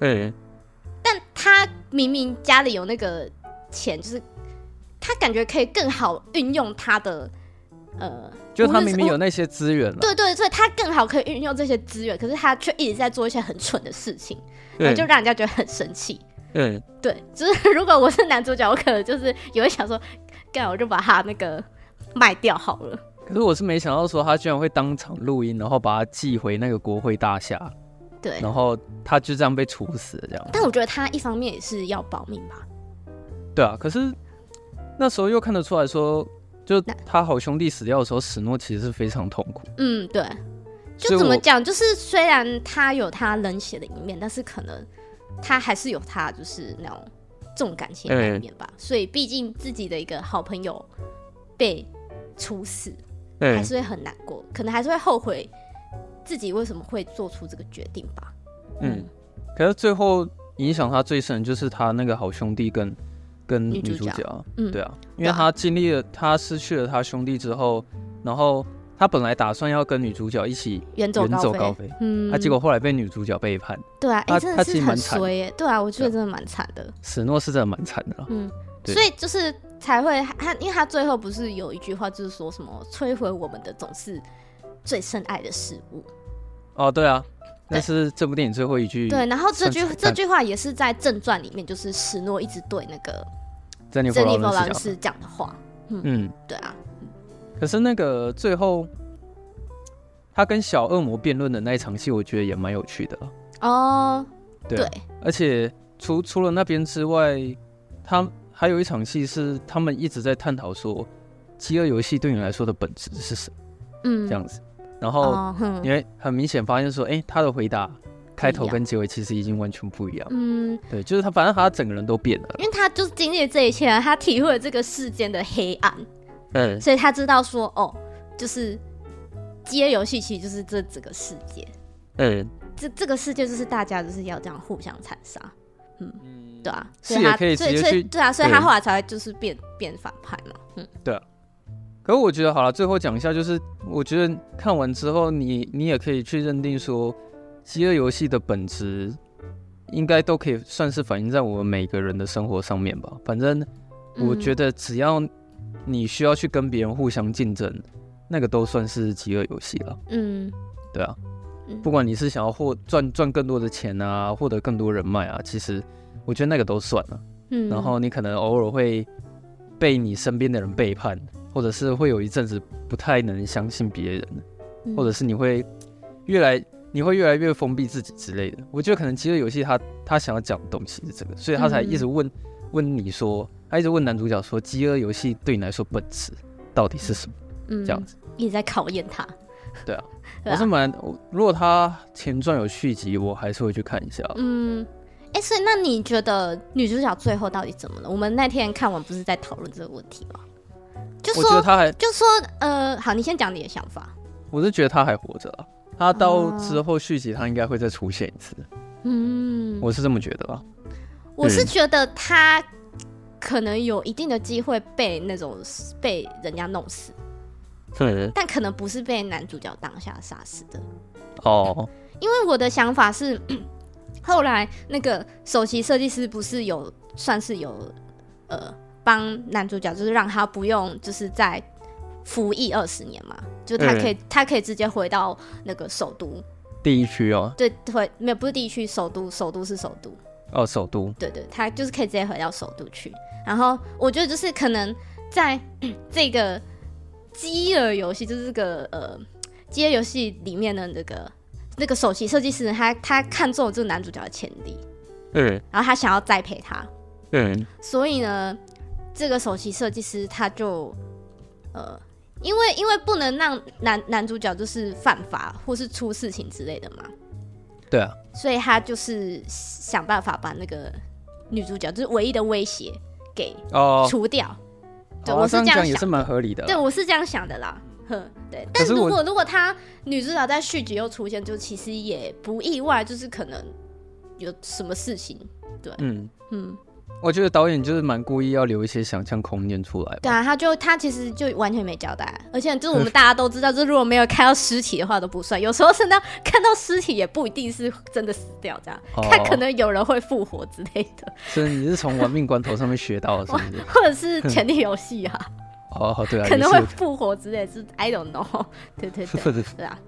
[0.00, 0.32] 嗯，
[1.02, 3.28] 但他明明家里有那个
[3.72, 4.22] 钱，就是
[5.00, 7.28] 他感觉可以更好运用他的。
[7.98, 14.38] 呃，就他明明有那些资源了，对对，所以他更好可以运用这些资源，可是他却一直在做一些很蠢的事情，
[14.78, 16.20] 然后就让人家觉得很生气。
[16.52, 20.00] 嗯，对，就是 如果我是男主角，我可能就是也会想说，
[20.52, 21.62] 干我就把他那个
[22.14, 22.98] 卖掉好了。
[23.26, 27.70] 可是我是没想到说他居然会当场录音，然后把他寄回那个国会大厦，
[28.20, 30.48] 对，然后他就这样被处死了这样。
[30.52, 32.56] 但我觉得他一方面也是要保命吧。
[33.54, 34.12] 对啊，可是
[34.98, 36.26] 那时候又看得出来说。
[36.66, 39.62] 就他好兄弟死掉的时候，史诺其实是非常痛苦。
[39.78, 40.22] 嗯，对。
[40.98, 41.62] 就怎么讲？
[41.62, 44.84] 就是虽然他有他冷血的一面，但是可能
[45.40, 46.98] 他还是有他就是那种
[47.54, 48.66] 重感情的一面吧。
[48.66, 50.84] 欸、所以毕竟自己的一个好朋友
[51.56, 51.86] 被
[52.36, 52.90] 处死，
[53.40, 55.48] 欸、还是会很难过，可能还是会后悔
[56.24, 58.32] 自己为什么会做出这个决定吧。
[58.80, 59.04] 嗯，
[59.56, 60.26] 可是最后
[60.56, 62.92] 影响他最深的就是他那个好兄弟跟。
[63.46, 67.84] 跟女主角，嗯，对啊，因为他经历了他失去了他兄弟之后，
[68.22, 68.66] 然后
[68.98, 78.50] 他本来打算要跟女主角一起远走高飞，嗯，他结果后来被女主角背叛，对啊，他他其实很衰耶，对啊，我觉得真的蛮惨的，史诺是真的蛮惨的，嗯，
[78.84, 84.20] 所以就是才会他，因为他最后不是有一句话，就是说什么摧毁我们的总是
[84.84, 86.04] 最深爱的事物，
[86.74, 87.24] 哦，对啊。
[87.68, 89.08] 那是这部电影最后一句。
[89.08, 93.26] 对，然后这句这句话也是在正传里面，就是史诺一直对那个
[93.90, 95.56] 珍妮弗劳伦斯讲的话。
[95.88, 96.74] 嗯，嗯对啊。
[97.58, 98.86] 可是那个最后
[100.32, 103.18] 他跟小恶魔辩论的那一场戏，我觉得也蛮有趣的。
[103.62, 104.24] 哦，
[104.68, 104.88] 对，对
[105.22, 107.38] 而且除除了那边之外，
[108.04, 111.06] 他还有一场戏是他们一直在探讨说，
[111.56, 113.56] 饥饿游戏对你来说的本质是什么？
[114.04, 114.60] 嗯，这样子。
[115.00, 117.90] 然后，因为很明显发现说，哎、欸，他的回答
[118.34, 120.26] 开头跟结尾其实已经完全不一样。
[120.30, 125.94] 嗯，对，就是他，反正他整个人都变了，因为他就是经历了这一切，他体会了这个世间的黑暗。
[126.52, 127.94] 嗯，所以他知道说，哦，
[128.38, 128.78] 就是
[129.64, 131.66] 饥饿游戏其实就是这整个世界。
[132.16, 135.40] 嗯，这这个世界就是大家就是要这样互相残杀。
[135.98, 136.12] 嗯，
[136.62, 140.54] 对啊，所以他所以对啊，所以他后来才会就是变变反派嘛。
[140.76, 141.22] 嗯，对啊。
[142.06, 147.12] 可是我觉得好了，最后讲一下，就是我觉得看完之后你，你你也可以去认定说，
[147.64, 149.12] 饥饿游戏的本质
[149.90, 153.12] 应该都可以算是反映在我们每个人的生活上面吧。
[153.24, 153.60] 反正
[154.20, 155.20] 我觉得只要
[155.84, 157.82] 你需要去跟别人互相竞争，嗯、
[158.30, 159.98] 那个都算是饥饿游戏了。
[160.10, 160.48] 嗯，
[160.94, 161.12] 对啊，
[161.82, 165.82] 不管你是想要获赚赚更多的钱啊，获得更多人脉啊，其实
[166.24, 167.20] 我觉得那个都算了。
[167.50, 169.04] 嗯，然后你可能偶尔会
[169.76, 171.20] 被你身边的人背叛，
[171.56, 174.28] 或者是会有一阵子不太能相信别人，
[174.84, 175.64] 嗯、或者是你会
[176.26, 178.62] 越来你会越来越封闭自己之类的。
[178.70, 182.32] 我觉得可能饥饿游戏他他想要讲的东西是这个，所以他才一直问、嗯、
[182.72, 186.30] 问你说，他一直问男主角说，饥饿游戏对你来说本质
[186.74, 187.34] 到底是什么？
[187.68, 189.26] 嗯，这样子一直在考验他。
[189.86, 190.04] 对啊，
[190.44, 190.92] 对啊，我是蛮，
[191.30, 194.22] 如果他前传有续集，我还是会去看一下。
[194.36, 194.86] 嗯。
[195.32, 198.08] 哎，所以那你觉得女主角最后到底怎么了？
[198.08, 200.40] 我们那天看完不是在讨论这个问题吗？
[201.26, 202.26] 就说，我觉得他还就说，
[202.60, 204.08] 呃，好，你先讲你的想法。
[204.50, 205.66] 我是觉得他还活着啊，
[205.98, 208.56] 他到之后续集他应该会再出现一次。
[209.02, 210.62] 嗯，我是这么觉得啊。
[211.34, 212.62] 我是觉得他
[213.40, 215.58] 可能有一定的机会被那种
[216.00, 217.12] 被人家弄死，
[217.96, 220.80] 对，但可能不是被男主角当下杀死的。
[221.42, 221.88] 哦，
[222.20, 223.40] 因为我的想法是。
[224.22, 227.72] 后来那个首席设计师不是有算是有
[228.48, 228.74] 呃
[229.06, 231.62] 帮男主角，就是让他不用就是在
[232.24, 236.42] 服役二十年嘛，就他可以、嗯、他可以直接回到那个首都。
[236.82, 240.10] 第一区哦，对，回没有不是第一区，首都首都是首都。
[240.50, 241.14] 哦，首都。
[241.16, 243.12] 对对，他就是可以直接回到首都去。
[243.46, 244.92] 然后我觉得就是可能
[245.30, 245.60] 在
[246.10, 246.60] 这个
[247.32, 249.16] 饥饿游戏，就是这个呃
[249.70, 251.30] 饥饿游戏里面的那个。
[251.78, 254.74] 那个首席设计师他他看中了这个男主角的潜力，
[255.34, 256.82] 嗯，然后他想要栽培他，
[257.32, 258.56] 嗯，所以呢，
[259.16, 260.94] 这个首席设计师他就，
[261.72, 261.98] 呃，
[262.42, 267.04] 因为因为不能让男男主角就是犯法或是出事情之类的嘛，
[267.90, 270.92] 对啊，所以他就是想办法把那个
[271.48, 272.92] 女主角就是唯一的威胁
[273.34, 273.56] 给
[274.08, 277.80] 除掉，哦、对，我是这样想，也是蛮合理的，对，我是这样想的啦。
[278.08, 279.74] 呵，对，但如果如果他
[280.04, 283.64] 女主角在续集又出现，就其实也不意外，就是可能
[284.38, 285.40] 有什么事情，
[285.82, 286.28] 对，嗯。
[286.52, 286.76] 嗯，
[287.22, 301.32] 我觉得导演就是蛮故意要留一些想象空间出来，对啊，他就他其实就完全没交代，而且就是我们大家都知道，就是如果没有看到尸体的话都不算，有时候甚至看到尸体也不一定是真的死掉，这样，哦、他可能有人会复活之类的。
[301.48, 303.82] 所以你是从玩命关头上面学到的，是不是？
[303.88, 305.46] 或者是权力游戏啊？
[305.98, 308.44] 哦，对啊，可能会复活之类，是 I don't know，
[308.98, 309.98] 对对对，是啊，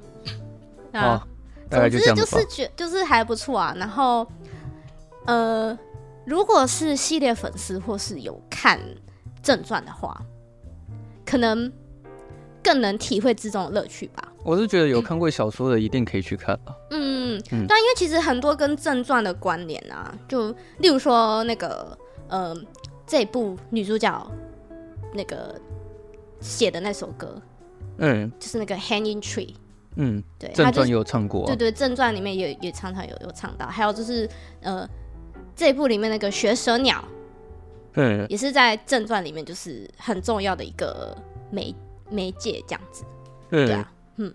[0.92, 1.26] 啊，
[1.70, 3.74] 总之就是觉就是还不错啊。
[3.76, 4.26] 然后，
[5.24, 5.76] 呃，
[6.28, 8.78] 如果是系列粉丝或是有看
[9.42, 10.20] 正传的话，
[11.24, 11.72] 可能
[12.62, 14.28] 更能体会之中的乐趣吧。
[14.44, 16.74] 我是觉得有看过小说的一定可以去看啊。
[16.90, 21.96] 嗯嗯，但因为其实很多跟正传的关联啊，就例如说那个，
[22.28, 22.54] 呃，
[23.06, 24.30] 这部女主角
[25.14, 25.58] 那个。
[26.40, 27.34] 写的那首歌，
[27.96, 29.48] 嗯，就是那个《Hanging Tree》，
[29.96, 34.88] 嗯，对，正传有唱过，啊，对对，正传里面也也常常有有唱到，还有就是呃，
[35.58, 37.02] 这一部里面那个学舌鸟，
[37.94, 41.16] 嗯，也是在正传里面就是很重要的一个
[41.50, 41.74] 媒
[42.08, 43.04] 媒介这样子，
[43.50, 44.32] 嗯，对啊，嗯，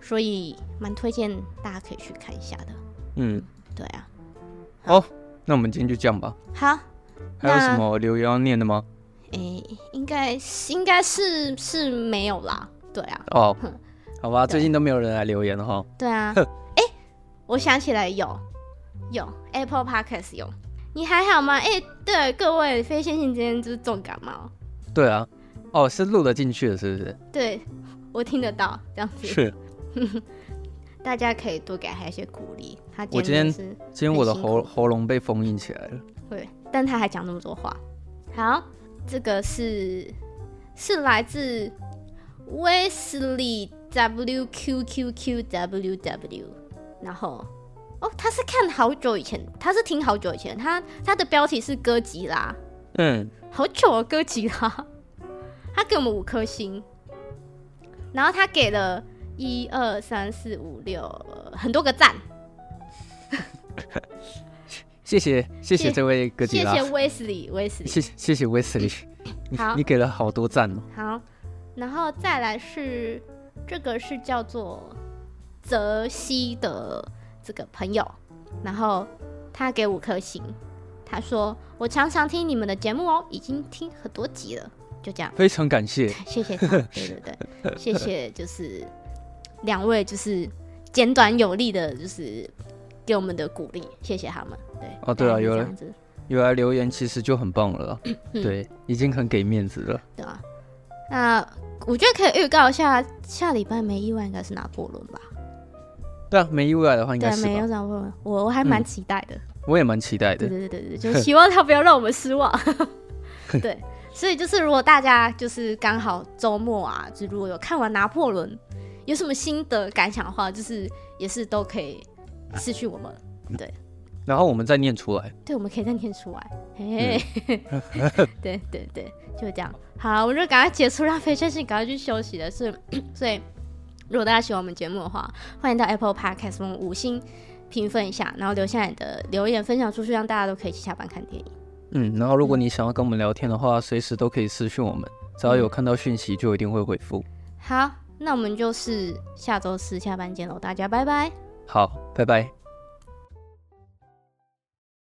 [0.00, 1.28] 所以蛮推荐
[1.64, 2.68] 大家可以去看一下的，
[3.16, 3.42] 嗯，
[3.74, 4.06] 对啊，
[4.84, 5.06] 好，好，
[5.44, 6.78] 那我们今天就这样吧，好，
[7.38, 8.84] 还有什么留言要念的吗？
[9.32, 13.20] 哎、欸，应该应该是是没有啦，对啊。
[13.32, 13.56] 哦，
[14.22, 15.84] 好吧，最近都没有人来留言了哈。
[15.98, 16.32] 对啊。
[16.36, 16.42] 哎呵、
[16.76, 16.82] 欸，
[17.46, 18.38] 我想起来有
[19.12, 20.48] 有 Apple Podcast 有，
[20.94, 21.54] 你还好吗？
[21.54, 24.50] 哎、欸，对，各位非线性今天就是重感冒。
[24.94, 25.26] 对啊。
[25.72, 27.16] 哦，是录得进去的，是不是？
[27.32, 27.60] 对，
[28.12, 29.26] 我听得到，这样子。
[29.26, 29.54] 是。
[31.02, 32.78] 大家可以多给他一些鼓励。
[32.94, 36.00] 他我今天今天我的喉喉咙被封印起来了。
[36.30, 37.76] 对，但他还讲那么多话。
[38.34, 38.62] 好。
[39.04, 40.08] 这个是
[40.76, 41.68] 是来自
[42.48, 46.44] Wesley W Q Q Q W W，
[47.02, 47.44] 然后
[48.02, 52.52] 哦，他是看好久以前，他是听好久以前，他他的标题是哥吉拉，
[52.94, 54.86] 嗯，好久啊，哥吉拉，
[55.72, 56.82] 他给我们五颗星，
[58.12, 59.00] 然后他给了
[59.36, 61.08] 一二三四五六
[61.52, 62.14] 很多个赞。
[65.04, 68.92] 谢谢谢谢这位哥吉拉，谢谢 Wesley Wesley，谢谢谢 Wesley，
[69.56, 70.82] 好，你给了好多赞哦。
[70.96, 71.20] 好，
[71.76, 73.22] 然后再来是
[73.66, 74.94] 这个是叫做
[75.62, 77.06] 泽西的
[77.44, 78.08] 这个朋友，
[78.62, 79.06] 然后
[79.52, 80.42] 他给五颗星，
[81.04, 84.70] 他说我常常听你们的节目哦，已经听很多集了，
[85.02, 88.86] 就这样，非常感谢，谢谢他， 对对对，谢谢就是
[89.62, 90.48] 两位就是
[90.92, 92.48] 简短有力的，就是。
[93.04, 94.56] 给我们的鼓励，谢谢他们。
[94.78, 95.66] 对哦，对啊，有来
[96.28, 97.98] 有来留言，其实就很棒了。
[98.32, 100.00] 对，已经很给面子了。
[100.14, 100.40] 对啊，
[101.10, 101.48] 那
[101.84, 105.20] 我觉得可以预告一下，下礼拜没意外应该是拿破仑吧？
[106.32, 107.42] 对啊，没意外的话应该是。
[107.42, 109.38] 对，没有什么，我我还蛮期待的。
[109.66, 110.48] 我也蛮期待的。
[110.48, 112.50] 对对对对，就 希望他不要让我们失望。
[113.60, 113.78] 对，
[114.14, 118.58] 所以就是如果大家就是刚好周末啊，就如果有看完拿破仑，
[119.04, 122.02] 有什么心得感想的话，就是也是都可以
[122.54, 123.14] 私讯我们。
[123.58, 123.70] 对。
[124.24, 125.30] 然后我们再念出来。
[125.44, 126.50] 对，我们可以再念出来。
[126.76, 127.60] 嘿嘿，
[128.40, 129.70] 对对对，就这样。
[129.98, 132.50] 好，我们就赶快结束，让飞先生赶快去休息了。
[132.50, 132.72] 是，
[133.12, 133.38] 所以
[134.12, 137.20] 如果大家喜欢我们节目的话，欢迎到 Apple Podcast 我们五星
[137.70, 141.52] 评分一下，然后留下你的留言，分享出去，让大家都可以去下班看电影。
[141.92, 147.24] 嗯，然后如果你想要跟我们聊天的话，随时都可以私讯我们，只要有看到讯息就一定会回复。
[147.58, 151.32] 好，那我们就是下周四下班见喽，大家拜拜。
[151.66, 152.61] 好，拜拜。